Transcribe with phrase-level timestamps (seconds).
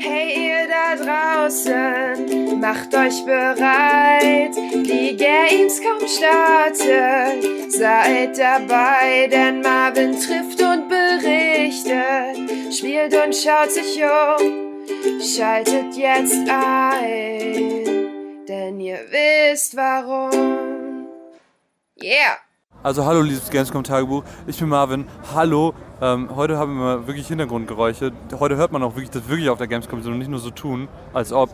[0.00, 4.54] Hey ihr da draußen, macht euch bereit.
[4.72, 12.72] Die Gamescom startet, seid dabei, denn Marvin trifft und berichtet.
[12.72, 14.86] Spielt und schaut sich um,
[15.20, 21.08] schaltet jetzt ein, denn ihr wisst warum.
[22.00, 22.47] Yeah!
[22.80, 25.04] Also hallo liebes Gamescom-Tagebuch, ich bin Marvin.
[25.34, 28.12] Hallo, ähm, heute haben wir wirklich Hintergrundgeräusche.
[28.38, 30.50] Heute hört man auch wirklich, wir wirklich auf der Gamescom sind und nicht nur so
[30.50, 31.50] tun, als ob.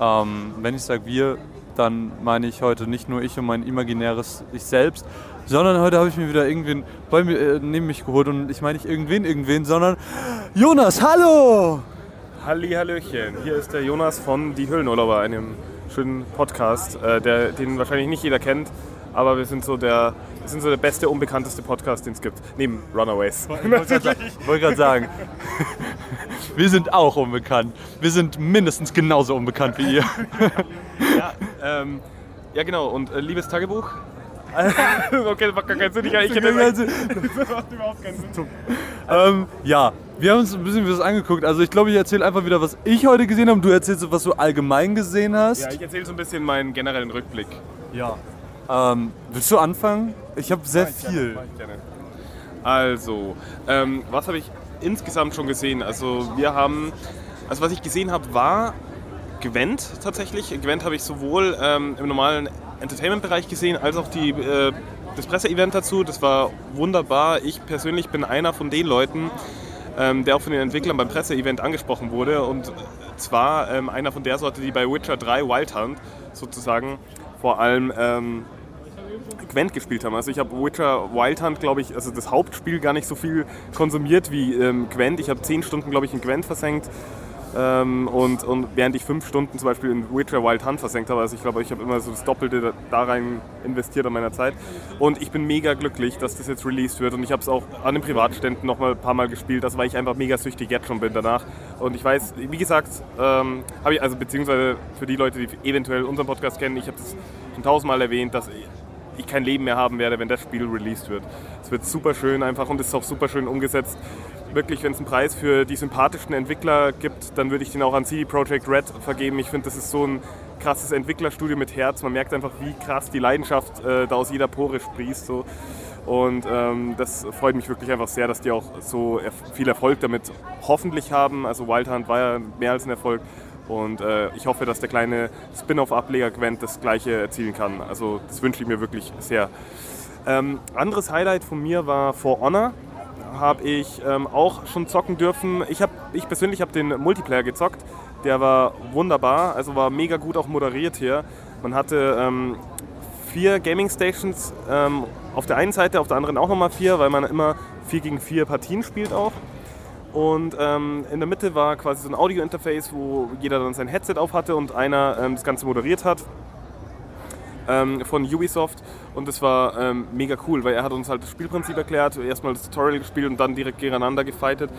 [0.00, 1.36] Ähm, wenn ich sage wir,
[1.74, 5.04] dann meine ich heute nicht nur ich und mein imaginäres Ich selbst,
[5.46, 8.62] sondern heute habe ich mir wieder irgendwen bei mir, äh, neben mich geholt und ich
[8.62, 9.96] meine nicht irgendwen, irgendwen, sondern
[10.54, 11.80] Jonas, hallo!
[12.46, 15.56] Halli, Hallöchen, hier ist der Jonas von Die Höhlenurlauber, einem
[15.92, 18.70] schönen Podcast, äh, der, den wahrscheinlich nicht jeder kennt,
[19.18, 22.38] aber wir sind so der, wir sind so der beste, unbekannteste Podcast, den es gibt,
[22.56, 23.48] neben Runaways.
[23.64, 23.70] Ich
[24.46, 25.08] wollte gerade sagen,
[26.54, 27.74] wir sind auch unbekannt.
[28.00, 30.04] Wir sind mindestens genauso unbekannt wie ihr.
[31.18, 31.98] ja, ähm,
[32.54, 33.90] ja, genau, und äh, liebes Tagebuch.
[35.26, 36.04] okay, das macht gar keinen Sinn.
[36.04, 36.74] Ich, ich hätte das,
[37.36, 38.46] das macht überhaupt keinen Sinn.
[39.10, 41.44] ähm, ja, wir haben uns ein bisschen was angeguckt.
[41.44, 43.60] Also ich glaube, ich erzähle einfach wieder, was ich heute gesehen habe.
[43.60, 45.62] Du erzählst, was du allgemein gesehen hast.
[45.62, 47.48] Ja, ich erzähle so ein bisschen meinen generellen Rückblick.
[47.92, 48.16] Ja.
[48.68, 50.14] Ähm, willst du anfangen?
[50.36, 51.32] Ich habe sehr ich viel.
[51.32, 51.78] Gerne, ich gerne.
[52.62, 55.82] Also, ähm, was habe ich insgesamt schon gesehen?
[55.82, 56.92] Also wir haben,
[57.48, 58.74] also was ich gesehen habe, war
[59.40, 60.50] Gwent tatsächlich.
[60.60, 62.48] Gwent habe ich sowohl ähm, im normalen
[62.80, 64.72] Entertainment-Bereich gesehen, als auch die, äh,
[65.16, 66.04] das Presseevent dazu.
[66.04, 67.42] Das war wunderbar.
[67.42, 69.30] Ich persönlich bin einer von den Leuten,
[69.98, 72.44] ähm, der auch von den Entwicklern beim Presseevent angesprochen wurde.
[72.44, 72.70] Und
[73.16, 75.98] zwar ähm, einer von der Sorte, die bei Witcher 3 Wild Hunt
[76.34, 76.98] sozusagen
[77.40, 78.44] vor allem ähm,
[79.50, 80.14] Gwent gespielt haben.
[80.14, 83.46] Also ich habe Witcher Wild Hunt, glaube ich, also das Hauptspiel gar nicht so viel
[83.74, 85.20] konsumiert wie ähm, Gwent.
[85.20, 86.88] Ich habe zehn Stunden, glaube ich, in Gwent versenkt.
[87.56, 91.22] Ähm, und, und während ich fünf Stunden zum Beispiel in Witcher Wild Hunt versenkt habe,
[91.22, 94.30] also ich glaube, ich habe immer so das Doppelte da- da rein investiert an meiner
[94.32, 94.52] Zeit.
[94.98, 97.14] Und ich bin mega glücklich, dass das jetzt released wird.
[97.14, 99.78] Und ich habe es auch an den Privatständen noch mal ein paar Mal gespielt, das
[99.78, 101.42] weil ich einfach mega süchtig jetzt schon bin danach.
[101.78, 102.88] Und ich weiß, wie gesagt,
[103.18, 106.98] ähm, habe ich, also beziehungsweise für die Leute, die eventuell unseren Podcast kennen, ich habe
[106.98, 107.16] das
[107.54, 108.48] schon tausendmal erwähnt, dass
[109.20, 111.22] ich kein Leben mehr haben werde, wenn das Spiel released wird.
[111.62, 113.98] Es wird super schön einfach und es ist auch super schön umgesetzt.
[114.54, 117.92] Wirklich, wenn es einen Preis für die sympathischsten Entwickler gibt, dann würde ich den auch
[117.94, 119.38] an CD Projekt Red vergeben.
[119.38, 120.20] Ich finde, das ist so ein
[120.60, 122.02] krasses Entwicklerstudio mit Herz.
[122.02, 125.26] Man merkt einfach, wie krass die Leidenschaft äh, da aus jeder Pore sprießt.
[125.26, 125.44] So.
[126.06, 130.00] Und ähm, das freut mich wirklich einfach sehr, dass die auch so erf- viel Erfolg
[130.00, 131.44] damit hoffentlich haben.
[131.44, 133.20] Also Wild Hunt war ja mehr als ein Erfolg.
[133.68, 137.80] Und äh, ich hoffe, dass der kleine Spin-off-Ableger Gwent das gleiche erzielen kann.
[137.80, 139.50] Also das wünsche ich mir wirklich sehr.
[140.26, 142.72] Ähm, anderes Highlight von mir war For Honor.
[143.38, 145.62] Habe ich ähm, auch schon zocken dürfen.
[145.68, 147.84] Ich, hab, ich persönlich habe den Multiplayer gezockt.
[148.24, 151.24] Der war wunderbar, also war mega gut auch moderiert hier.
[151.62, 152.56] Man hatte ähm,
[153.32, 155.04] vier Gaming Stations ähm,
[155.34, 157.54] auf der einen Seite, auf der anderen auch nochmal vier, weil man immer
[157.86, 159.32] vier gegen vier Partien spielt auch.
[160.12, 164.14] Und ähm, in der Mitte war quasi so ein Audio-Interface, wo jeder dann sein Headset
[164.16, 166.24] auf hatte und einer ähm, das Ganze moderiert hat
[167.68, 168.82] ähm, von Ubisoft.
[169.14, 172.54] Und das war ähm, mega cool, weil er hat uns halt das Spielprinzip erklärt, erstmal
[172.54, 174.70] das Tutorial gespielt und dann direkt gegeneinander gefightet.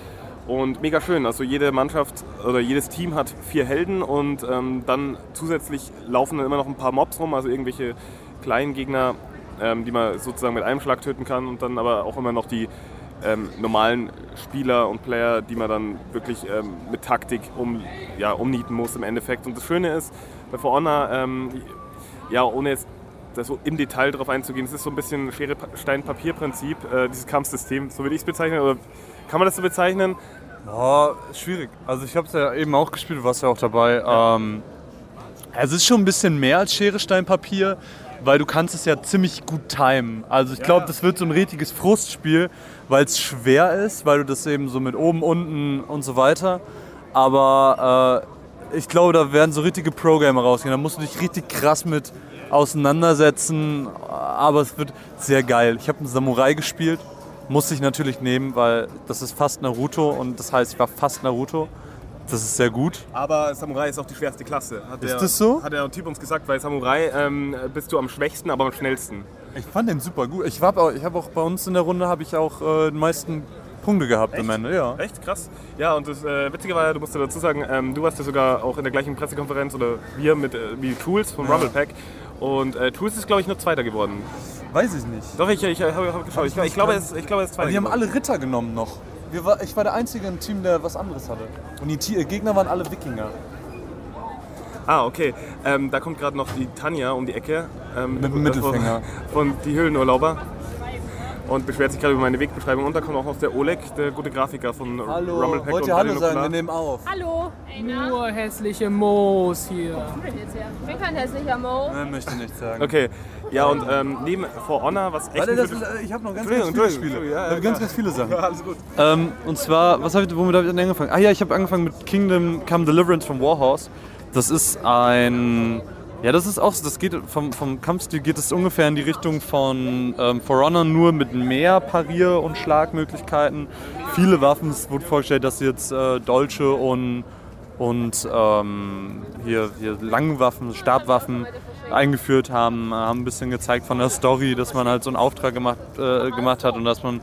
[0.48, 5.18] Und mega schön, also jede Mannschaft oder jedes Team hat vier Helden und ähm, dann
[5.34, 7.94] zusätzlich laufen dann immer noch ein paar Mobs rum, also irgendwelche
[8.42, 9.14] kleinen Gegner,
[9.62, 12.48] ähm, die man sozusagen mit einem Schlag töten kann und dann aber auch immer noch
[12.48, 12.68] die
[13.24, 17.84] ähm, normalen Spieler und Player, die man dann wirklich ähm, mit Taktik um,
[18.18, 19.46] ja, umnieten muss im Endeffekt.
[19.46, 20.14] Und das Schöne ist,
[20.52, 21.50] bei For Honor, ähm,
[22.30, 22.88] ja, ohne jetzt
[23.36, 27.08] da so im Detail drauf einzugehen, es ist so ein bisschen Schere, Stein, Papier-Prinzip, äh,
[27.08, 28.60] dieses Kampfsystem, so würde ich es bezeichnen.
[28.60, 28.78] Oder
[29.30, 30.16] kann man das so bezeichnen?
[30.68, 31.70] Oh, schwierig.
[31.86, 34.04] Also ich habe es ja eben auch gespielt, du warst ja auch dabei.
[34.06, 34.64] Ähm,
[35.56, 37.78] es ist schon ein bisschen mehr als Schere, Stein, Papier,
[38.24, 40.24] weil du kannst es ja ziemlich gut timen.
[40.30, 42.50] Also ich glaube, das wird so ein richtiges Frustspiel,
[42.88, 46.62] weil es schwer ist, weil du das eben so mit oben, unten und so weiter.
[47.14, 48.24] Aber
[48.72, 50.72] äh, ich glaube, da werden so richtige Pro-Gamer rausgehen.
[50.72, 52.12] Da musst du dich richtig krass mit
[52.50, 53.88] auseinandersetzen.
[54.08, 55.78] Aber es wird sehr geil.
[55.80, 57.00] Ich habe einen Samurai gespielt.
[57.48, 61.24] Musste ich natürlich nehmen, weil das ist fast Naruto und das heißt, ich war fast
[61.24, 61.68] Naruto.
[62.32, 63.00] Das ist sehr gut.
[63.12, 64.84] Aber Samurai ist auch die schwerste Klasse.
[64.88, 65.64] Hat Ist der, das so?
[65.64, 69.24] Hat der Typ uns gesagt, weil Samurai ähm, bist du am schwächsten, aber am schnellsten.
[69.56, 70.46] Ich fand den super gut.
[70.46, 72.92] Ich habe auch, ich hab auch bei uns in der Runde habe ich auch äh,
[72.92, 73.44] die meisten
[73.84, 74.76] Punkte gehabt am Ende.
[74.76, 74.96] Ja.
[74.98, 75.50] Echt krass.
[75.80, 78.20] Ja, und das äh, Witzige war ja, du musst ja dazu sagen, ähm, du warst
[78.20, 81.70] ja sogar auch in der gleichen Pressekonferenz oder wir mit äh, wie Tools vom Rumble
[81.70, 81.90] Pack.
[82.40, 84.22] Und äh, Tools ist, glaube ich, nur Zweiter geworden.
[84.72, 85.28] Weiß ich nicht.
[85.38, 86.46] Doch, ich, ich, habe hab geschaut.
[86.46, 88.76] Ich, ich, glaube, es, ich glaube, es ist Zweiter Aber die haben alle Ritter genommen
[88.76, 88.98] noch.
[89.34, 91.44] War, ich war der Einzige im Team, der was anderes hatte.
[91.82, 93.28] Und die T- äh, Gegner waren alle Wikinger.
[94.88, 95.34] Ah, okay.
[95.66, 97.66] Ähm, da kommt gerade noch die Tanja um die Ecke.
[97.96, 99.02] Ähm, Mit dem Mittelfinger.
[99.32, 100.38] Von, von die Höhlenurlauber.
[101.50, 102.86] Und beschwert sich gerade über meine Wegbeschreibung.
[102.86, 105.90] Und da kommt auch noch der Oleg, der gute Grafiker von Hallo, Rummelpack wollt und
[105.90, 106.42] ihr Hallo sagen?
[106.44, 107.02] Wir nehmen auf.
[107.10, 107.52] Hallo.
[107.82, 110.06] Nur hässliche Moos hier.
[110.26, 111.90] Ich bin kein hässlicher Mo.
[111.92, 112.84] Nein, möchte nicht sagen.
[112.84, 113.10] Okay,
[113.52, 116.36] ja und ähm, neben For Honor, was echt Warte, das ist, äh, ich habe noch
[116.36, 117.26] ganz, ganz viele Spiele.
[117.26, 118.32] ja, ja, Ich habe ganz, ganz viele Sachen.
[118.32, 118.78] Ja, alles gut.
[118.98, 121.10] Ähm, und zwar, was hab ich, womit habe ich denn angefangen?
[121.12, 123.90] Ah ja, ich habe angefangen mit Kingdom Come Deliverance von Warhorse.
[124.34, 125.82] Das ist ein.
[126.22, 129.40] Ja, das ist auch, das geht vom, vom Kampfstil geht es ungefähr in die Richtung
[129.40, 133.68] von ähm, For Honor, nur mit mehr Parier- und Schlagmöglichkeiten.
[134.16, 137.24] Viele Waffen, es wurde vorgestellt, dass jetzt äh, Dolche und,
[137.78, 141.48] und ähm, hier, hier Langwaffen, Stabwaffen
[141.90, 145.18] eingeführt haben, äh, haben ein bisschen gezeigt von der Story, dass man halt so einen
[145.18, 147.22] Auftrag gemacht, äh, gemacht hat und dass man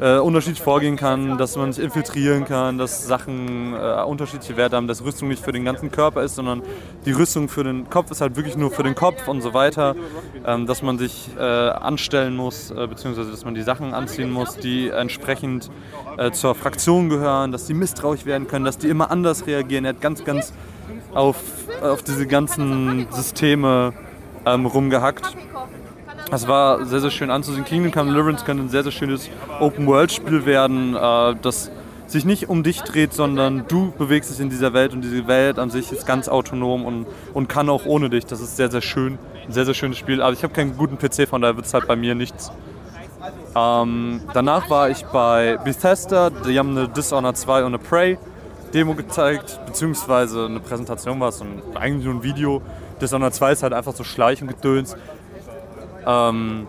[0.00, 4.88] äh, unterschiedlich vorgehen kann, dass man sich infiltrieren kann, dass Sachen äh, unterschiedliche Werte haben,
[4.88, 6.62] dass Rüstung nicht für den ganzen Körper ist, sondern
[7.04, 9.94] die Rüstung für den Kopf ist halt wirklich nur für den Kopf und so weiter,
[10.46, 14.56] ähm, dass man sich äh, anstellen muss, äh, beziehungsweise dass man die Sachen anziehen muss,
[14.56, 15.70] die entsprechend
[16.16, 19.84] äh, zur Fraktion gehören, dass die misstrauisch werden können, dass die immer anders reagieren.
[19.84, 20.54] Er hat ganz, ganz
[21.14, 21.36] auf,
[21.82, 23.92] auf diese ganzen Systeme
[24.46, 25.36] ähm, rumgehackt.
[26.30, 27.64] Das war sehr, sehr schön anzusehen.
[27.64, 29.28] Kingdom Come Deliverance könnte ein sehr, sehr schönes
[29.58, 31.70] Open-World-Spiel werden, äh, das
[32.06, 35.58] sich nicht um dich dreht, sondern du bewegst dich in dieser Welt und diese Welt
[35.58, 38.26] an sich ist ganz autonom und, und kann auch ohne dich.
[38.26, 39.18] Das ist sehr, sehr schön.
[39.46, 40.22] Ein sehr, sehr schönes Spiel.
[40.22, 42.50] Aber ich habe keinen guten PC, von daher wird es halt bei mir nichts.
[43.56, 46.30] Ähm, danach war ich bei Bethesda.
[46.30, 48.18] Die haben eine Dishonored 2 und eine Prey
[48.72, 52.62] Demo gezeigt, beziehungsweise eine Präsentation war es und eigentlich nur ein Video.
[53.00, 54.96] Dishonored 2 ist halt einfach so Schleich und Gedöns.
[56.06, 56.66] Ähm,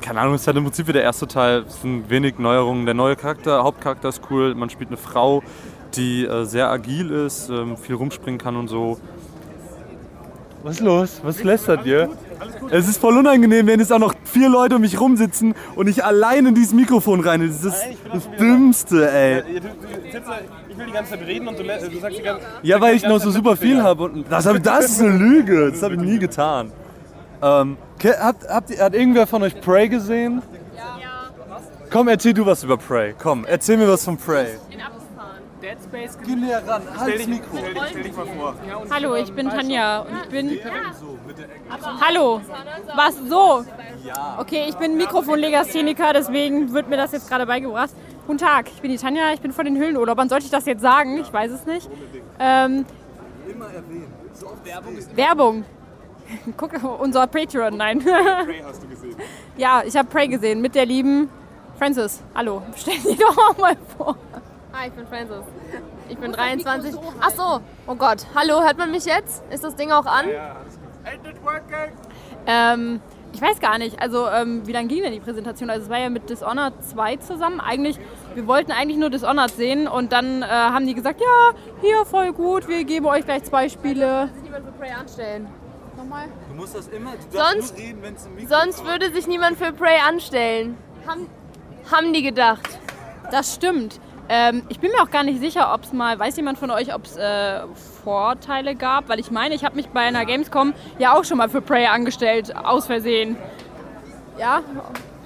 [0.00, 1.64] keine Ahnung, ist halt im Prinzip wie der erste Teil.
[1.68, 2.84] Es sind wenig Neuerungen.
[2.84, 4.54] Der neue Charakter, Hauptcharakter ist cool.
[4.54, 5.42] Man spielt eine Frau,
[5.94, 8.98] die äh, sehr agil ist, ähm, viel rumspringen kann und so.
[10.62, 11.20] Was ist los?
[11.22, 12.10] Was lästert ihr?
[12.70, 16.04] Es ist voll unangenehm, wenn jetzt auch noch vier Leute um mich rumsitzen und ich
[16.04, 17.40] allein in dieses Mikrofon rein.
[17.40, 17.82] Das ist das,
[18.12, 19.42] das Dümmste, ey.
[20.68, 23.04] Ich will die ganze Zeit reden und du, du sagst die ganze Ja, weil ich
[23.04, 24.04] noch so super viel habe.
[24.04, 25.70] Und das, das ist eine Lüge.
[25.70, 26.72] Das habe ich nie getan.
[27.42, 30.42] Ähm, habt, habt, hat irgendwer von euch Prey gesehen?
[30.76, 31.30] Ja.
[31.90, 33.14] Komm, erzähl du was über Prey.
[33.20, 34.58] Komm, erzähl mir was von Prey.
[35.60, 37.58] Dead Space Geh näher ran, halt das Mikro.
[37.58, 38.54] Stell dich, stell dich mal vor.
[38.90, 40.58] Hallo, ich bin Tanja und ich bin.
[42.00, 42.40] Hallo,
[42.96, 43.64] was so?
[44.38, 47.90] Okay, ich bin Mikrofonlegastheniker, deswegen wird mir das jetzt gerade beigebracht.
[48.26, 50.28] Guten Tag, ich bin die Tanja, ich bin von den Höhlenurlaubern.
[50.28, 51.18] Sollte ich das jetzt sagen?
[51.18, 51.90] Ich weiß es nicht.
[52.38, 52.86] Ähm,
[55.14, 55.64] Werbung.
[56.56, 58.00] Guck unser Patreon, nein.
[58.00, 59.16] Prey hast du gesehen.
[59.56, 61.28] ja, ich habe Prey gesehen mit der lieben
[61.78, 62.22] Francis.
[62.34, 64.16] Hallo, stell sie doch auch mal vor.
[64.72, 65.44] Hi, ich bin Francis.
[66.08, 66.94] Ich bin 23.
[67.20, 68.26] Ach so, oh Gott.
[68.34, 69.42] Hallo, hört man mich jetzt?
[69.50, 70.26] Ist das Ding auch an?
[72.46, 73.00] Ähm,
[73.32, 75.70] ich weiß gar nicht, also ähm, wie lange ging denn die Präsentation?
[75.70, 77.60] Also es war ja mit Dishonored 2 zusammen.
[77.60, 77.98] Eigentlich,
[78.34, 82.32] wir wollten eigentlich nur Dishonored sehen und dann äh, haben die gesagt, ja, hier voll
[82.32, 84.28] gut, wir geben euch gleich zwei Spiele.
[84.34, 85.48] Sich niemand für Prey anstellen.
[86.00, 86.28] Nochmal?
[86.48, 89.58] Du musst das immer, du nur reden, wenn es im Mikro Sonst würde sich niemand
[89.58, 90.78] für Prey anstellen.
[91.06, 91.26] Haben,
[91.92, 92.66] haben die gedacht.
[93.30, 94.00] Das stimmt.
[94.30, 96.94] Ähm, ich bin mir auch gar nicht sicher, ob es mal, weiß jemand von euch,
[96.94, 97.60] ob es äh,
[98.02, 99.10] Vorteile gab?
[99.10, 101.84] Weil ich meine, ich habe mich bei einer Gamescom ja auch schon mal für Prey
[101.84, 103.36] angestellt, aus Versehen.
[104.38, 104.62] Ja,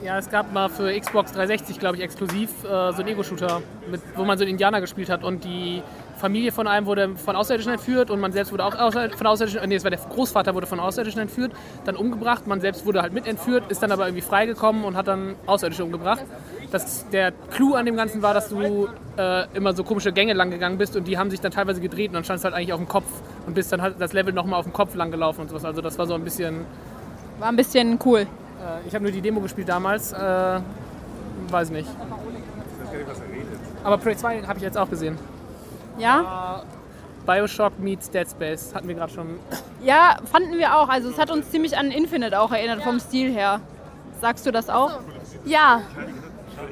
[0.02, 4.02] Ja, es gab mal für Xbox 360, glaube ich, exklusiv äh, so einen Ego-Shooter, mit-
[4.16, 5.82] wo man so einen Indianer gespielt hat und die
[6.24, 9.66] Familie von einem wurde von Außerirdischen entführt und man selbst wurde auch von Außerirdischen, äh,
[9.66, 11.52] nee, es war der Großvater wurde von Außerirdischen entführt,
[11.84, 15.06] dann umgebracht, man selbst wurde halt mit entführt, ist dann aber irgendwie freigekommen und hat
[15.06, 16.22] dann Außerirdische umgebracht.
[16.72, 18.88] Das, der Clou an dem Ganzen war, dass du
[19.18, 22.08] äh, immer so komische Gänge lang gegangen bist und die haben sich dann teilweise gedreht
[22.08, 23.04] und dann standst du halt eigentlich auf dem Kopf
[23.46, 25.66] und bist dann halt das Level nochmal auf dem Kopf lang gelaufen und sowas.
[25.66, 26.64] Also das war so ein bisschen
[27.38, 28.20] war ein bisschen cool.
[28.20, 30.14] äh, ich habe nur die Demo gespielt damals.
[30.14, 30.60] Äh,
[31.50, 31.90] weiß nicht.
[33.82, 35.18] Aber Prey 2 habe ich jetzt auch gesehen.
[35.98, 36.62] Ja?
[37.26, 39.38] Bioshock meets Dead Space hatten wir gerade schon.
[39.82, 40.88] Ja, fanden wir auch.
[40.88, 43.60] Also es hat uns ziemlich an Infinite auch erinnert vom Stil her.
[44.20, 45.00] Sagst du das auch?
[45.44, 45.80] Ja,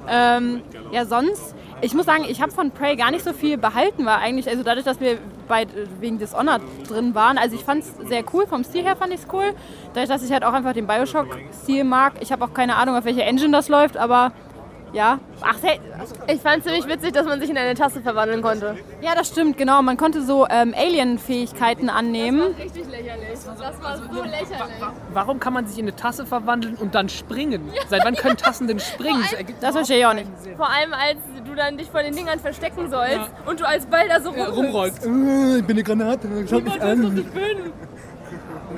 [0.08, 4.04] Ähm, ja, sonst, ich muss sagen, ich habe von Prey gar nicht so viel behalten,
[4.06, 5.66] war eigentlich, also dadurch, dass wir bei,
[6.00, 9.20] wegen Dishonored drin waren, also ich fand es sehr cool, vom Stil her fand ich
[9.20, 9.54] es cool.
[9.94, 12.14] Dadurch, dass ich halt auch einfach den Bioshock-Stil mag.
[12.20, 14.32] Ich habe auch keine Ahnung, auf welcher Engine das läuft, aber
[14.92, 15.18] Ja?
[15.40, 15.80] Ach, hey,
[16.26, 18.76] Ich fand ziemlich witzig, dass man sich in eine Tasse verwandeln konnte.
[19.00, 19.80] ja, das stimmt, genau.
[19.82, 22.54] Man konnte so ähm, Alien-Fähigkeiten annehmen.
[22.58, 23.28] Richtig lächerlich.
[23.32, 23.46] Das
[23.82, 24.50] war so lächerlich.
[25.14, 27.70] Warum kann man sich in eine Tasse verwandeln und dann springen?
[27.88, 29.22] Seit wann können Tassen denn springen?
[29.22, 30.28] Das ergibt Das verstehe ich auch nicht.
[30.56, 34.08] Vor allem, als du dann dich vor den Dingern verstecken sollst und du als Ball
[34.08, 35.04] da so Ja, rumrollst.
[35.06, 35.58] rumrollt.
[35.60, 37.24] Ich bin eine Granate, schau mich an.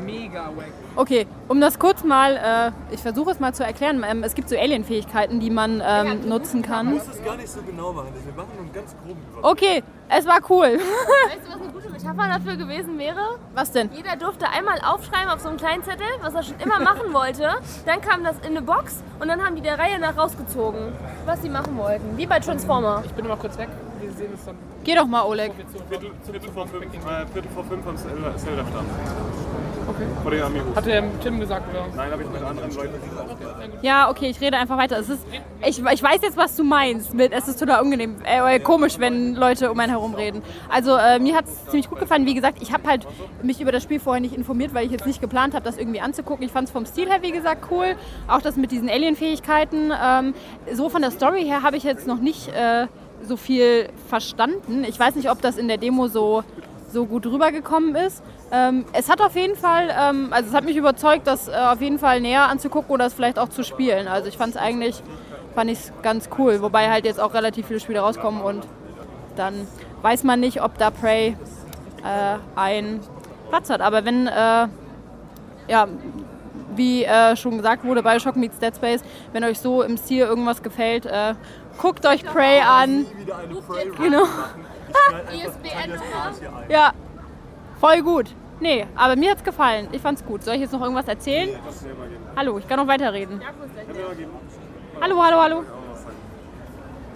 [0.04, 0.66] Mega wack.
[0.96, 4.04] Okay, um das kurz mal, äh, ich versuche es mal zu erklären.
[4.08, 6.96] Ähm, es gibt so Alien-Fähigkeiten, die man ähm, nutzen kann.
[6.96, 10.66] es gar nicht so genau machen, wir machen nur ganz grob Okay, es war cool.
[10.78, 13.38] Weißt du, was eine gute Metapher dafür gewesen wäre?
[13.54, 13.90] Was denn?
[13.92, 17.48] Jeder durfte einmal aufschreiben auf so einem kleinen Zettel, was er schon immer machen wollte.
[17.86, 20.92] Dann kam das in eine Box und dann haben die der Reihe nach rausgezogen,
[21.26, 22.16] was sie machen wollten.
[22.16, 23.02] Wie bei Transformer.
[23.04, 23.68] Ich bin immer kurz weg.
[24.00, 24.54] Wir sehen uns dann.
[24.84, 25.50] Geh doch mal, Oleg.
[25.88, 28.86] Viertel, Viertel, vor fünf, äh, Viertel vor fünf am Zelda- Zelda-Stand.
[29.94, 30.06] Okay.
[30.22, 30.76] Vor den Amigos.
[30.76, 31.86] Hat der Tim gesagt, oder?
[31.94, 34.98] Nein, habe ich mit anderen Leuten Ja, okay, ich rede einfach weiter.
[34.98, 35.24] Es ist,
[35.64, 37.14] ich, ich weiß jetzt, was du meinst.
[37.14, 40.42] Mit, es ist total unangenehm, äh, komisch, wenn Leute um einen herum reden.
[40.68, 42.26] Also äh, mir hat es ziemlich gut gefallen.
[42.26, 43.06] Wie gesagt, ich habe halt
[43.42, 46.00] mich über das Spiel vorher nicht informiert, weil ich jetzt nicht geplant habe, das irgendwie
[46.00, 46.44] anzugucken.
[46.44, 47.94] Ich fand es vom Stil her, wie gesagt, cool.
[48.26, 49.92] Auch das mit diesen Alien-Fähigkeiten.
[50.04, 50.34] Ähm,
[50.72, 52.88] so von der Story her habe ich jetzt noch nicht äh,
[53.22, 54.84] so viel verstanden.
[54.84, 56.42] Ich weiß nicht, ob das in der Demo so,
[56.92, 58.22] so gut rübergekommen ist.
[58.54, 61.80] Ähm, es hat auf jeden Fall, ähm, also es hat mich überzeugt, das äh, auf
[61.80, 64.06] jeden Fall näher anzugucken oder es vielleicht auch zu spielen.
[64.06, 65.02] Also ich fand es eigentlich,
[65.56, 68.64] fand ich ganz cool, wobei halt jetzt auch relativ viele Spiele rauskommen und
[69.34, 69.66] dann
[70.02, 71.37] weiß man nicht, ob da Prey
[72.04, 73.00] äh, einen
[73.49, 73.80] Platz hat.
[73.80, 74.68] Aber wenn, äh,
[75.66, 75.88] ja,
[76.76, 80.62] wie äh, schon gesagt wurde, Bioshock meets Dead Space, wenn euch so im Stil irgendwas
[80.62, 81.34] gefällt, äh,
[81.78, 83.04] guckt euch Prey an.
[83.99, 84.23] Genau.
[85.32, 86.68] ISBN-Nummer.
[86.68, 86.92] Ja,
[87.80, 88.26] voll gut.
[88.61, 89.88] Nee, aber mir hat's gefallen.
[89.92, 90.42] Ich fand's gut.
[90.44, 91.50] Soll ich jetzt noch irgendwas erzählen?
[92.37, 93.40] Hallo, ich kann noch weiterreden.
[95.00, 95.62] Hallo, hallo, hallo.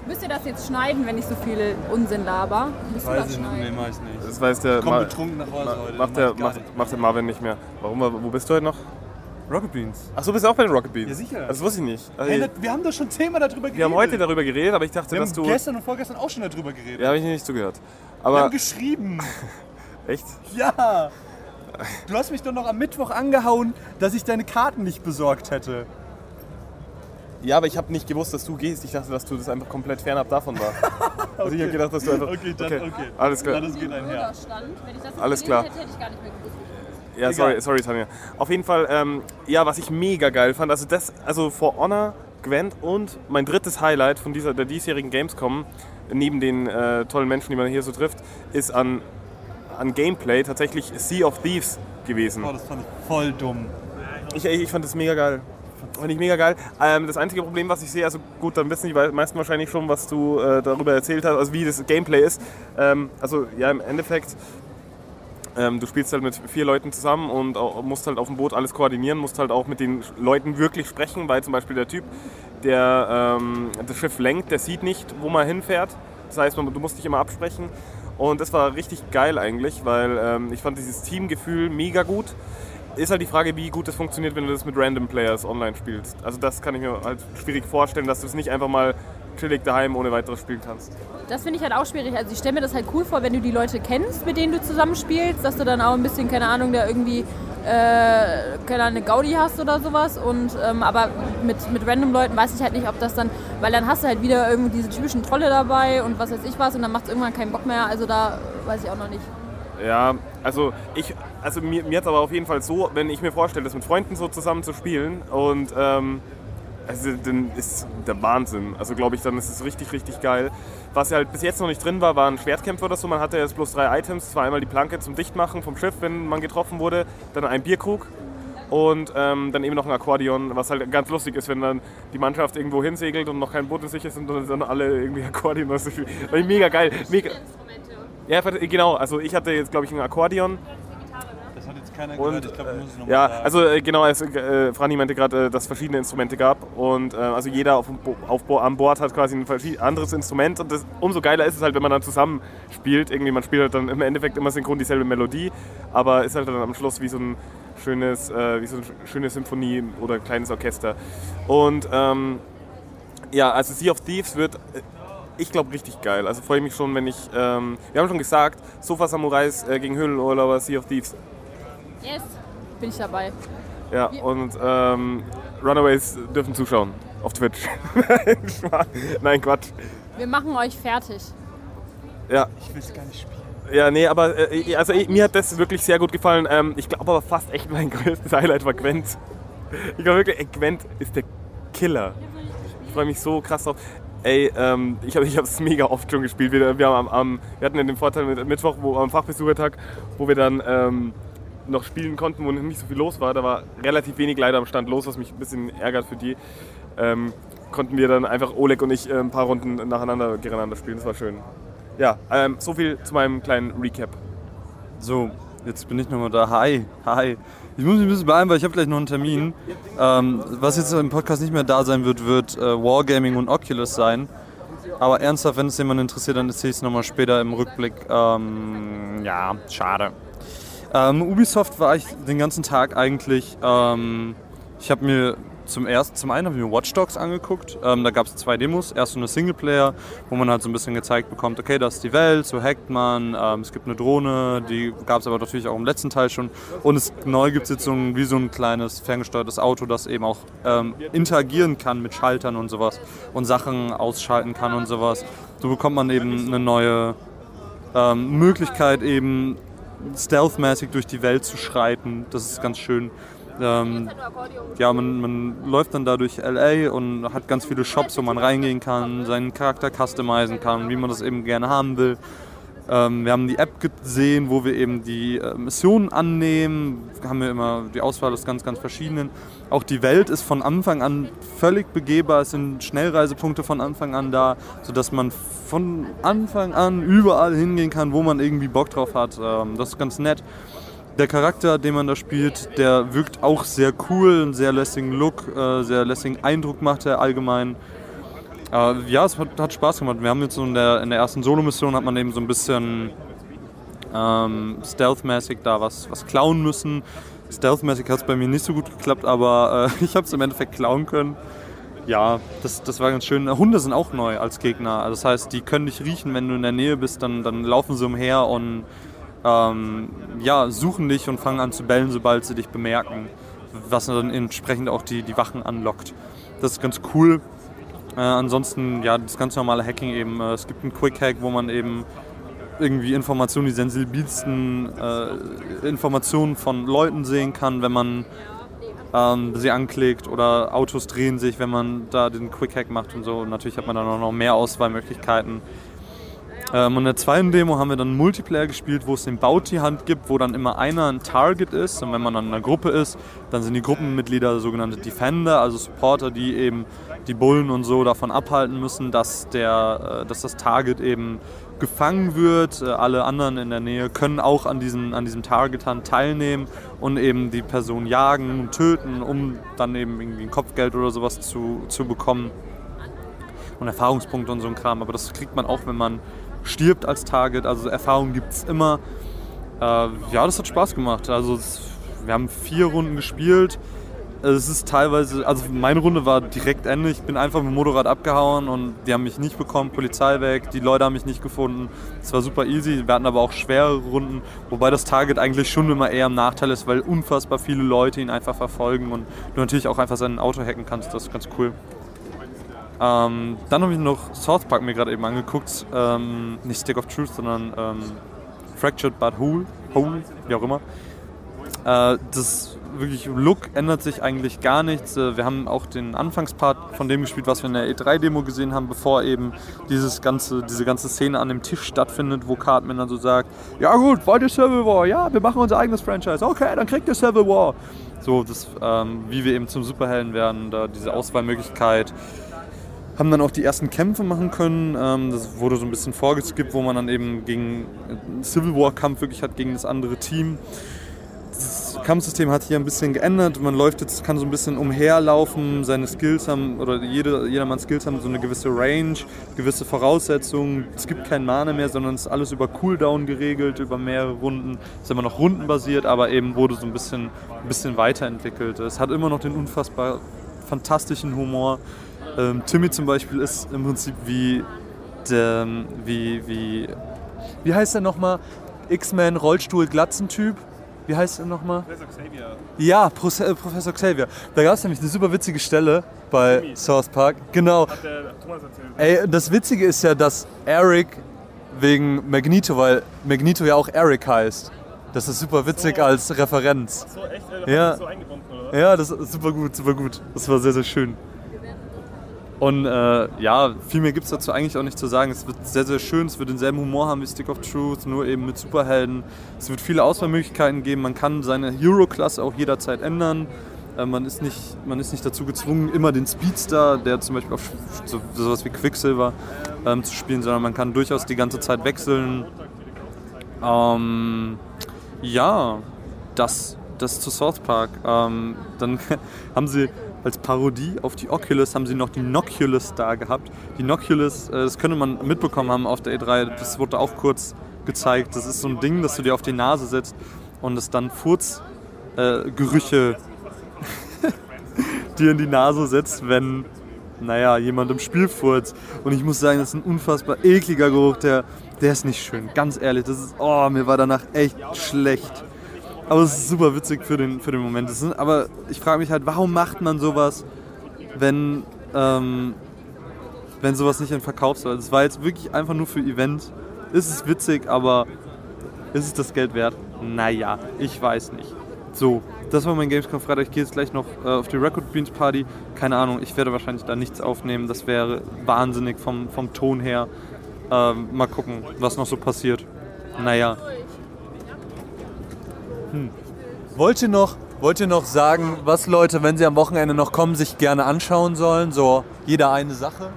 [0.07, 2.69] Müsst ihr das jetzt schneiden, wenn ich so viel Unsinn laber?
[2.93, 3.77] Müsst ihr das schneiden?
[3.77, 4.27] mach ich nicht.
[4.27, 5.99] Das weiß der, Komm Ma- betrunken nach Hause heute.
[5.99, 7.57] macht, der, macht, macht der Marvin nicht mehr.
[7.83, 8.01] Warum?
[8.01, 8.77] Wo bist du heute noch?
[9.51, 10.11] Rocket Beans.
[10.17, 11.09] Ach so, bist du auch bei den Rocket Beans?
[11.11, 11.47] Ja, sicher.
[11.47, 12.11] Das wusste ich nicht.
[12.17, 13.77] Also, Hey, das- wir haben doch schon zehnmal darüber geredet.
[13.79, 15.51] wir haben heute darüber geredet, aber ich dachte, Wir dass haben du...
[15.51, 17.01] gestern und vorgestern auch schon darüber geredet.
[17.01, 17.77] Ja, habe ich nicht zugehört.
[17.77, 19.19] Wir Aber haben geschrieben.
[20.07, 20.25] echt?
[20.57, 21.11] Ja.
[22.07, 25.87] Du hast mich doch noch am Mittwoch angehauen, dass ich deine Karten nicht besorgt hätte.
[27.43, 28.85] Ja, aber ich habe nicht gewusst, dass du gehst.
[28.85, 30.73] Ich dachte, dass du das einfach komplett fernab davon war.
[31.39, 32.27] Also ich habe gedacht, dass du einfach...
[32.33, 33.13] Okay, dann okay.
[33.17, 33.55] Alles klar.
[33.55, 34.33] Ja, das geht einher.
[34.85, 35.63] Wenn ich das Alles klar.
[35.63, 36.57] hätte, hätte ich gar nicht mehr gewusst.
[37.17, 38.07] Ja, sorry, sorry, Tanja.
[38.39, 42.15] Auf jeden Fall, ähm, ja, was ich mega geil fand, also das, also For Honor,
[42.43, 45.65] Gwent und mein drittes Highlight von dieser, der diesjährigen Gamescom,
[46.13, 48.19] neben den äh, tollen Menschen, die man hier so trifft,
[48.53, 49.01] ist an,
[49.79, 52.45] an Gameplay tatsächlich Sea of Thieves gewesen.
[52.45, 53.67] Oh, das fand ich voll dumm.
[54.35, 55.41] Ich, ich fand das mega geil.
[55.99, 56.57] Fand ich mega geil.
[56.81, 59.89] Ähm, das einzige Problem, was ich sehe, also gut, dann wissen die meisten wahrscheinlich schon,
[59.89, 62.41] was du äh, darüber erzählt hast, also wie das Gameplay ist.
[62.77, 64.37] Ähm, also ja, im Endeffekt,
[65.57, 68.53] ähm, du spielst halt mit vier Leuten zusammen und auch, musst halt auf dem Boot
[68.53, 72.05] alles koordinieren, musst halt auch mit den Leuten wirklich sprechen, weil zum Beispiel der Typ,
[72.63, 75.97] der ähm, das Schiff lenkt, der sieht nicht, wo man hinfährt.
[76.29, 77.71] Das heißt, man, du musst dich immer absprechen.
[78.19, 82.27] Und das war richtig geil eigentlich, weil ähm, ich fand dieses Teamgefühl mega gut.
[82.97, 85.77] Ist halt die Frage, wie gut das funktioniert, wenn du das mit Random Players online
[85.77, 86.17] spielst.
[86.25, 88.97] Also das kann ich mir halt schwierig vorstellen, dass du es nicht einfach mal
[89.39, 90.97] chillig daheim ohne weiteres spielen kannst.
[91.29, 92.17] Das finde ich halt auch schwierig.
[92.17, 94.53] Also ich stelle mir das halt cool vor, wenn du die Leute kennst, mit denen
[94.53, 97.25] du zusammenspielst, dass du dann auch ein bisschen, keine Ahnung, da irgendwie
[97.65, 100.19] äh, keine Ahnung, eine Gaudi hast oder sowas.
[100.19, 101.09] Und ähm, aber
[101.43, 104.09] mit, mit random Leuten weiß ich halt nicht, ob das dann, weil dann hast du
[104.09, 107.05] halt wieder irgendwie diese typischen Trolle dabei und was weiß ich was und dann macht
[107.05, 107.87] es irgendwann keinen Bock mehr.
[107.87, 109.23] Also da weiß ich auch noch nicht.
[109.85, 113.31] Ja, also ich, also mir, mir jetzt aber auf jeden Fall so, wenn ich mir
[113.31, 116.21] vorstelle, das mit Freunden so zusammen zu spielen und ähm,
[116.89, 118.75] also dann ist der Wahnsinn.
[118.79, 120.51] Also glaube ich, dann ist es richtig, richtig geil.
[120.95, 123.07] Was halt bis jetzt noch nicht drin war, waren Schwertkämpfe oder so.
[123.07, 124.25] Man hatte jetzt bloß drei Items.
[124.25, 127.63] Das war einmal die Planke zum Dichtmachen vom Schiff, wenn man getroffen wurde, dann ein
[127.63, 128.07] Bierkrug
[128.71, 131.81] und ähm, dann eben noch ein Akkordeon, was halt ganz lustig ist, wenn dann
[132.13, 135.23] die Mannschaft irgendwo hinsegelt und noch kein Boot in sich ist und dann alle irgendwie
[135.23, 135.71] Akkordeon.
[135.71, 135.91] Ist
[136.31, 136.91] mega geil.
[137.09, 137.31] Mega,
[138.29, 138.95] ja, genau.
[138.95, 140.59] Also ich hatte jetzt, glaube ich, ein Akkordeon.
[141.99, 142.45] Keiner Und, gehört.
[142.45, 143.45] Ich glaube, du musst es nochmal Ja, sagen.
[143.45, 147.13] also äh, genau, es, äh, Franny meinte gerade, äh, dass es verschiedene Instrumente gab und
[147.13, 147.87] äh, also jeder auf,
[148.29, 151.75] auf an Bord hat quasi ein anderes Instrument und das, umso geiler ist es halt,
[151.75, 152.41] wenn man dann zusammen
[152.71, 153.11] spielt.
[153.11, 155.51] Irgendwie, man spielt halt dann im Endeffekt immer synchron dieselbe Melodie,
[155.93, 157.37] aber ist halt dann am Schluss wie so ein
[157.83, 160.95] schönes, äh, wie so eine schöne Symphonie oder ein kleines Orchester.
[161.49, 162.39] Und ähm,
[163.33, 164.83] ja, also Sea of Thieves wird, äh,
[165.37, 166.27] ich glaube, richtig geil.
[166.27, 169.79] Also freue ich mich schon, wenn ich, ähm, wir haben schon gesagt, Sofa Samurais äh,
[169.81, 171.15] gegen Höhlenurlauber, Sea of Thieves.
[172.03, 172.23] Yes.
[172.81, 173.33] Bin ich dabei.
[173.91, 175.25] Ja, und ähm,
[175.63, 176.93] Runaways dürfen zuschauen.
[177.23, 177.59] auf Twitch.
[179.23, 179.69] Nein, Quatsch.
[180.17, 181.23] Wir machen euch fertig.
[182.29, 182.49] Ja.
[182.61, 183.39] Ich will es gar nicht spielen.
[183.73, 186.47] Ja, nee, aber äh, also äh, mir hat das wirklich sehr gut gefallen.
[186.51, 189.19] Ähm, ich glaube aber fast echt mein größtes Highlight war Gwent.
[189.97, 191.25] Ich glaube wirklich, ey, Gwent ist der
[191.73, 192.15] Killer.
[192.87, 193.77] Ich freue mich so krass drauf.
[194.23, 196.51] Ey, ähm, ich habe es mega oft schon gespielt.
[196.53, 199.77] Wir, wir, haben am, am, wir hatten ja den Vorteil mit Mittwoch wo, am Fachbesuchertag,
[200.17, 201.13] wo wir dann ähm,
[201.69, 203.35] noch spielen konnten, wo nicht so viel los war.
[203.35, 206.37] Da war relativ wenig leider am Stand los, was mich ein bisschen ärgert für die.
[206.97, 207.33] Ähm,
[207.71, 210.97] konnten wir dann einfach Oleg und ich äh, ein paar Runden nacheinander gegeneinander spielen.
[210.97, 211.37] Das war schön.
[211.99, 214.11] Ja, ähm, so viel zu meinem kleinen Recap.
[214.99, 215.31] So,
[215.67, 216.49] jetzt bin ich nochmal da.
[216.51, 217.37] Hi, hi.
[217.77, 219.53] Ich muss mich ein bisschen beeilen, weil ich habe gleich noch einen Termin.
[219.99, 223.95] Ähm, was jetzt im Podcast nicht mehr da sein wird, wird äh, Wargaming und Oculus
[223.95, 224.29] sein.
[224.99, 227.95] Aber ernsthaft, wenn es jemand interessiert, dann erzähle ich es nochmal später im Rückblick.
[228.09, 230.13] Ähm, ja, schade.
[230.95, 233.57] Ähm, Ubisoft war ich den ganzen Tag eigentlich.
[233.63, 234.35] Ähm,
[234.81, 235.37] ich habe mir
[235.69, 237.79] zum ersten, zum einen habe ich mir Watch Dogs angeguckt.
[237.85, 238.93] Ähm, da gab es zwei Demos.
[238.93, 239.95] Erst so eine Singleplayer,
[240.31, 242.89] wo man halt so ein bisschen gezeigt bekommt, okay, das ist die Welt, so hackt
[242.89, 243.37] man.
[243.39, 246.51] Ähm, es gibt eine Drohne, die gab es aber natürlich auch im letzten Teil schon.
[246.83, 250.07] Und es, neu gibt es jetzt so ein, wie so ein kleines ferngesteuertes Auto, das
[250.07, 252.99] eben auch ähm, interagieren kann mit Schaltern und sowas
[253.35, 255.25] und Sachen ausschalten kann und sowas.
[255.61, 257.15] So bekommt man eben eine neue
[257.95, 259.57] ähm, Möglichkeit, eben
[260.17, 262.27] stealthmäßig durch die Welt zu schreiten.
[262.31, 263.11] Das ist ganz schön.
[263.61, 264.09] Ähm,
[264.79, 268.39] ja, man, man läuft dann da durch LA und hat ganz viele Shops, wo man
[268.39, 272.17] reingehen kann, seinen Charakter customizen kann, wie man das eben gerne haben will.
[272.91, 277.11] Ähm, wir haben die App gesehen, wo wir eben die äh, Missionen annehmen.
[277.23, 279.31] Haben wir immer die Auswahl aus ganz, ganz verschiedenen.
[279.71, 281.29] Auch die Welt ist von Anfang an
[281.59, 282.43] völlig begehbar.
[282.43, 285.31] Es sind Schnellreisepunkte von Anfang an da, sodass man
[285.69, 289.39] von Anfang an überall hingehen kann, wo man irgendwie Bock drauf hat.
[289.43, 290.43] Ähm, das ist ganz nett.
[291.19, 295.49] Der Charakter, den man da spielt, der wirkt auch sehr cool, einen sehr lässigen Look,
[295.55, 297.75] äh, sehr lässigen Eindruck macht er allgemein.
[298.73, 300.19] Äh, ja, es hat, hat, Spaß gemacht.
[300.21, 302.47] Wir haben jetzt so in der, in der ersten Solo-Mission hat man eben so ein
[302.47, 303.11] bisschen
[304.15, 307.03] ähm, stealth-mäßig da was, was klauen müssen.
[307.51, 310.41] Stealth-mäßig hat es bei mir nicht so gut geklappt, aber äh, ich habe es im
[310.41, 311.37] Endeffekt klauen können.
[312.07, 313.51] Ja, das, das war ganz schön.
[313.59, 315.03] Hunde sind auch neu als Gegner.
[315.03, 317.65] Also das heißt, die können dich riechen, wenn du in der Nähe bist, dann, dann
[317.65, 318.85] laufen sie umher und
[319.45, 320.09] ähm,
[320.41, 323.29] ja, suchen dich und fangen an zu bellen, sobald sie dich bemerken.
[323.89, 326.15] Was dann entsprechend auch die, die Wachen anlockt.
[326.63, 327.41] Das ist ganz cool.
[328.19, 330.41] Äh, ansonsten, ja, das ganz normale Hacking eben.
[330.41, 332.05] Äh, es gibt einen Quick Hack, wo man eben
[332.81, 338.25] irgendwie Informationen, die sensibilsten äh, Informationen von Leuten sehen kann, wenn man
[339.15, 343.23] ähm, sie anklickt oder Autos drehen sich, wenn man da den Quick Hack macht und
[343.23, 343.39] so.
[343.39, 345.63] Und natürlich hat man dann auch noch mehr Auswahlmöglichkeiten.
[346.71, 350.29] Ähm, in der zweiten Demo haben wir dann Multiplayer gespielt, wo es den Bounty-Hand gibt,
[350.29, 352.03] wo dann immer einer ein Target ist.
[352.03, 353.19] Und wenn man dann in einer Gruppe ist,
[353.51, 356.85] dann sind die Gruppenmitglieder sogenannte Defender, also Supporter, die eben
[357.27, 361.39] die Bullen und so davon abhalten müssen, dass, der, äh, dass das Target eben
[361.79, 362.83] gefangen wird.
[362.83, 366.67] Äh, alle anderen in der Nähe können auch an diesem, an diesem Target-Hand teilnehmen
[367.01, 371.41] und eben die Person jagen und töten, um dann eben irgendwie ein Kopfgeld oder sowas
[371.41, 372.51] zu, zu bekommen.
[373.81, 375.03] Und Erfahrungspunkte und so ein Kram.
[375.03, 376.19] Aber das kriegt man auch, wenn man
[376.69, 377.67] stirbt als Target.
[377.67, 379.01] Also Erfahrung gibt es immer.
[379.81, 381.29] Äh, ja, das hat Spaß gemacht.
[381.31, 381.59] Also
[382.25, 383.79] wir haben vier Runden gespielt.
[384.41, 387.11] Es ist teilweise, also meine Runde war direkt Ende.
[387.11, 390.71] Ich bin einfach mit dem Motorrad abgehauen und die haben mich nicht bekommen, Polizei weg,
[390.71, 391.89] die Leute haben mich nicht gefunden.
[392.23, 393.03] Es war super easy.
[393.05, 396.71] Wir hatten aber auch schwere Runden, wobei das Target eigentlich schon immer eher im Nachteil
[396.71, 399.27] ist, weil unfassbar viele Leute ihn einfach verfolgen und
[399.57, 401.13] du natürlich auch einfach sein Auto hacken kannst.
[401.13, 401.73] Das ist ganz cool.
[403.01, 405.87] Ähm, dann habe ich noch South Park mir gerade eben angeguckt.
[405.95, 408.03] Ähm, nicht Stick of Truth, sondern ähm,
[408.77, 410.81] Fractured But Whole, Whole, wie auch immer.
[411.85, 415.17] Äh, das wirklich Look ändert sich eigentlich gar nichts.
[415.17, 418.75] Äh, wir haben auch den Anfangspart von dem gespielt, was wir in der E3-Demo gesehen
[418.75, 419.53] haben, bevor eben
[419.89, 423.95] dieses ganze, diese ganze Szene an dem Tisch stattfindet, wo Cartman dann so sagt, ja
[423.97, 425.07] gut, wollt ihr Civil War?
[425.07, 426.45] Ja, wir machen unser eigenes Franchise.
[426.45, 427.75] Okay, dann kriegt ihr Civil War.
[428.21, 432.13] So, das, ähm, wie wir eben zum Superhelden werden, da diese Auswahlmöglichkeit
[433.19, 434.97] haben dann auch die ersten Kämpfe machen können.
[434.99, 438.95] Ähm, das wurde so ein bisschen vorgeskippt, wo man dann eben gegen einen Civil War
[438.95, 440.59] Kampf wirklich hat gegen das andere Team.
[441.51, 443.61] Das Kampfsystem hat hier ein bisschen geändert.
[443.61, 445.83] Man läuft jetzt, kann so ein bisschen umherlaufen.
[445.83, 449.19] Seine Skills haben, oder jede, jedermanns Skills haben so eine gewisse Range,
[449.57, 450.87] gewisse Voraussetzungen.
[450.95, 454.79] Es gibt kein Mana mehr, sondern es ist alles über Cooldown geregelt, über mehrere Runden.
[454.99, 458.79] Es ist immer noch rundenbasiert, aber eben wurde so ein bisschen, ein bisschen weiterentwickelt.
[458.79, 460.21] Es hat immer noch den unfassbar
[460.69, 461.81] fantastischen Humor.
[462.39, 464.65] Ähm, Timmy zum Beispiel ist im Prinzip wie
[465.29, 465.67] der,
[466.05, 466.89] wie, wie,
[467.65, 468.39] wie heißt der nochmal?
[468.89, 470.57] X-Men Rollstuhl Glatzen-Typ.
[471.09, 471.83] Wie heißt er nochmal?
[471.83, 472.57] Professor Xavier.
[472.79, 473.11] Ja, äh,
[473.55, 474.29] Professor Xavier.
[474.55, 477.37] Da gab es nämlich eine super witzige Stelle bei South Park.
[477.53, 477.89] Genau.
[477.89, 478.89] Hat der Thomas erzählt.
[479.25, 481.09] Ey, das Witzige ist ja, dass Eric
[481.81, 484.71] wegen Magneto, weil Magneto ja auch Eric heißt.
[485.15, 487.07] Das ist super witzig als Referenz.
[487.15, 487.43] So echt?
[487.67, 487.97] Äh, Ja.
[487.97, 488.79] so eingebunden, oder?
[488.79, 490.21] Ja, das ist super gut, super gut.
[490.35, 491.17] Das war sehr, sehr schön.
[492.61, 495.31] Und äh, ja, viel mehr gibt es dazu eigentlich auch nicht zu sagen.
[495.31, 496.27] Es wird sehr, sehr schön.
[496.27, 499.23] Es wird denselben Humor haben wie Stick of Truth, nur eben mit Superhelden.
[499.59, 501.03] Es wird viele Auswahlmöglichkeiten geben.
[501.03, 503.47] Man kann seine Hero-Klasse auch jederzeit ändern.
[503.97, 507.55] Äh, man, ist nicht, man ist nicht dazu gezwungen, immer den Speedster, der zum Beispiel
[507.55, 507.71] auf
[508.05, 509.33] so, sowas wie Quicksilver
[509.87, 512.45] ähm, zu spielen, sondern man kann durchaus die ganze Zeit wechseln.
[513.63, 514.59] Ähm,
[515.23, 515.79] ja,
[516.35, 517.91] das, das zu South Park.
[518.05, 518.99] Ähm, dann
[519.55, 519.89] haben sie
[520.25, 523.51] als Parodie auf die Oculus haben sie noch die Noculus da gehabt.
[523.79, 527.55] Die Noculus, äh, das könnte man mitbekommen haben auf der E3, das wurde auch kurz
[527.87, 528.37] gezeigt.
[528.37, 530.15] Das ist so ein Ding, das du dir auf die Nase setzt
[530.61, 533.17] und es dann Furzgerüche
[534.23, 534.29] äh,
[535.19, 536.65] dir in die Nase setzt, wenn,
[537.21, 538.77] naja, jemand im Spiel furzt.
[539.05, 541.45] Und ich muss sagen, das ist ein unfassbar ekliger Geruch, der,
[541.81, 542.51] der ist nicht schön.
[542.55, 545.45] Ganz ehrlich, das ist, oh, mir war danach echt schlecht.
[546.09, 547.91] Aber es ist super witzig für den, für den Moment.
[547.91, 550.45] Sind, aber ich frage mich halt, warum macht man sowas,
[551.19, 552.55] wenn, ähm,
[553.61, 554.77] wenn sowas nicht in Verkauf soll?
[554.77, 556.51] Das war jetzt wirklich einfach nur für Event.
[556.93, 558.07] Ist es witzig, aber
[558.95, 559.77] ist es das Geld wert?
[560.03, 561.55] Naja, ich weiß nicht.
[561.93, 563.45] So, das war mein Gamescom Freitag.
[563.45, 565.45] Ich gehe jetzt gleich noch äh, auf die Record Beans Party.
[565.75, 567.67] Keine Ahnung, ich werde wahrscheinlich da nichts aufnehmen.
[567.67, 570.09] Das wäre wahnsinnig vom, vom Ton her.
[570.71, 572.65] Ähm, mal gucken, was noch so passiert.
[573.23, 573.59] Naja.
[575.93, 576.11] Hm.
[576.77, 580.35] Wollt ihr noch, wollt ihr noch sagen, was Leute, wenn sie am Wochenende noch kommen,
[580.35, 581.73] sich gerne anschauen sollen?
[581.73, 583.11] So jeder eine Sache?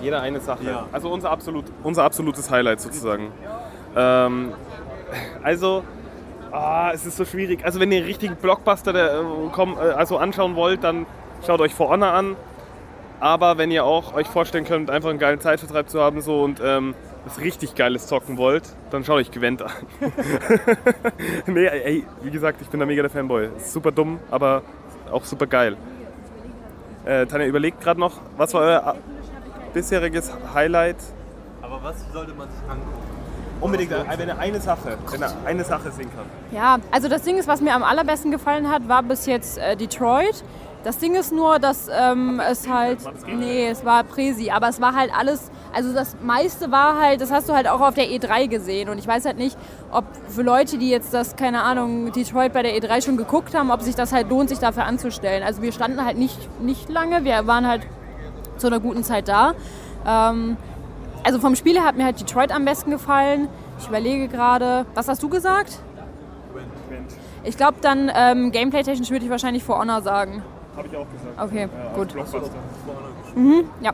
[0.00, 0.64] Jeder eine Sache.
[0.64, 0.86] Ja.
[0.92, 3.32] Also unser, absolut, unser absolutes Highlight sozusagen.
[3.96, 4.52] Ähm,
[5.42, 5.82] also,
[6.52, 7.64] ah, es ist so schwierig.
[7.64, 11.06] Also wenn ihr einen richtigen Blockbuster der, äh, komm, äh, also anschauen wollt, dann
[11.46, 12.36] schaut euch For Honor an.
[13.18, 16.60] Aber wenn ihr auch euch vorstellen könnt, einfach einen geilen Zeitvertreib zu haben so, und
[16.64, 19.70] ähm, was richtig Geiles zocken wollt, dann schaut euch Gwent an.
[21.46, 23.48] nee, ey, wie gesagt, ich bin da mega der Fanboy.
[23.56, 24.62] Ist super dumm, aber
[25.10, 25.76] auch super geil.
[27.04, 28.96] Äh, Tanja, überlegt gerade noch, was war euer
[29.72, 30.96] bisheriges Highlight?
[31.62, 33.10] Aber was sollte man sich angucken?
[33.60, 36.24] Unbedingt, äh, wenn er eine Sache, wenn er eine Sache sehen kann.
[36.50, 39.76] Ja, also das Ding ist, was mir am allerbesten gefallen hat, war bis jetzt äh,
[39.76, 40.42] Detroit.
[40.82, 44.94] Das Ding ist nur, dass ähm, es halt, nee, es war Presi, aber es war
[44.94, 48.48] halt alles, also das meiste war halt, das hast du halt auch auf der E3
[48.48, 49.56] gesehen und ich weiß halt nicht,
[49.92, 53.70] ob für Leute, die jetzt das, keine Ahnung, Detroit bei der E3 schon geguckt haben,
[53.70, 55.42] ob sich das halt lohnt, sich dafür anzustellen.
[55.42, 57.82] Also wir standen halt nicht, nicht lange, wir waren halt
[58.56, 59.54] zu einer guten Zeit da.
[60.06, 60.56] Ähm,
[61.22, 63.48] also vom Spiel her hat mir halt Detroit am besten gefallen.
[63.78, 65.78] Ich überlege gerade, was hast du gesagt?
[67.44, 70.42] Ich glaube dann ähm, gameplay-technisch würde ich wahrscheinlich For Honor sagen.
[70.76, 71.42] Habe ich auch gesagt.
[71.42, 72.12] Okay, gut.
[72.12, 72.50] Blockbuster.
[73.80, 73.92] Ja.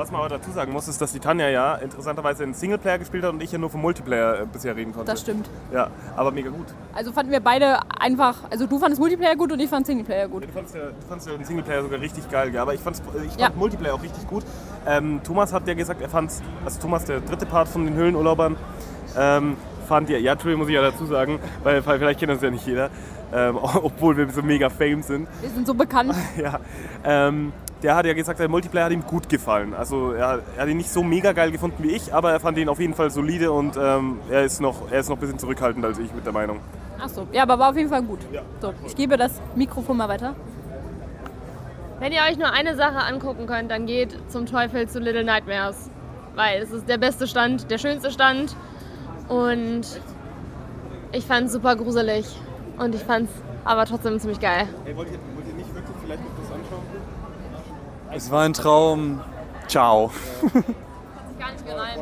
[0.00, 3.22] Was man aber dazu sagen muss, ist, dass die Tanja ja interessanterweise einen Singleplayer gespielt
[3.22, 5.12] hat und ich ja nur vom Multiplayer äh, bisher reden konnte.
[5.12, 5.50] Das stimmt.
[5.74, 6.68] Ja, aber mega gut.
[6.94, 10.44] Also fanden wir beide einfach, also du fandest Multiplayer gut und ich fand Singleplayer gut.
[10.44, 13.28] Du ja, du fandst ja den Singleplayer sogar richtig geil, ja, aber ich, fand's, ich
[13.28, 13.50] fand Ja.
[13.54, 14.42] Multiplayer auch richtig gut.
[14.86, 16.32] Ähm, Thomas hat ja gesagt, er fand
[16.64, 18.56] also Thomas, der dritte Part von den Höhlenurlaubern,
[19.18, 22.40] ähm, fand ja, ja, Entschuldigung, muss ich ja dazu sagen, weil, weil vielleicht kennt das
[22.40, 22.88] ja nicht jeder,
[23.34, 25.28] ähm, obwohl wir so mega fame sind.
[25.42, 26.14] Wir sind so bekannt.
[26.38, 26.58] Ja,
[27.04, 29.74] ähm, der hat ja gesagt, der Multiplayer hat ihm gut gefallen.
[29.74, 32.58] Also er, er hat ihn nicht so mega geil gefunden wie ich, aber er fand
[32.58, 35.38] ihn auf jeden Fall solide und ähm, er, ist noch, er ist noch ein bisschen
[35.38, 36.60] zurückhaltend als ich mit der Meinung.
[37.02, 38.20] Ach so, ja, aber war auf jeden Fall gut.
[38.60, 40.34] So, ich gebe das Mikrofon mal weiter.
[41.98, 45.90] Wenn ihr euch nur eine Sache angucken könnt, dann geht zum Teufel zu Little Nightmares.
[46.34, 48.56] Weil es ist der beste Stand, der schönste Stand.
[49.28, 49.82] Und
[51.12, 52.26] ich fand es super gruselig.
[52.78, 54.66] Und ich fand es aber trotzdem ziemlich geil.
[54.84, 55.18] Hey, wollt, ihr,
[58.12, 59.20] es war ein Traum.
[59.68, 60.10] Ciao.
[61.38, 62.00] Gar nicht geneigt.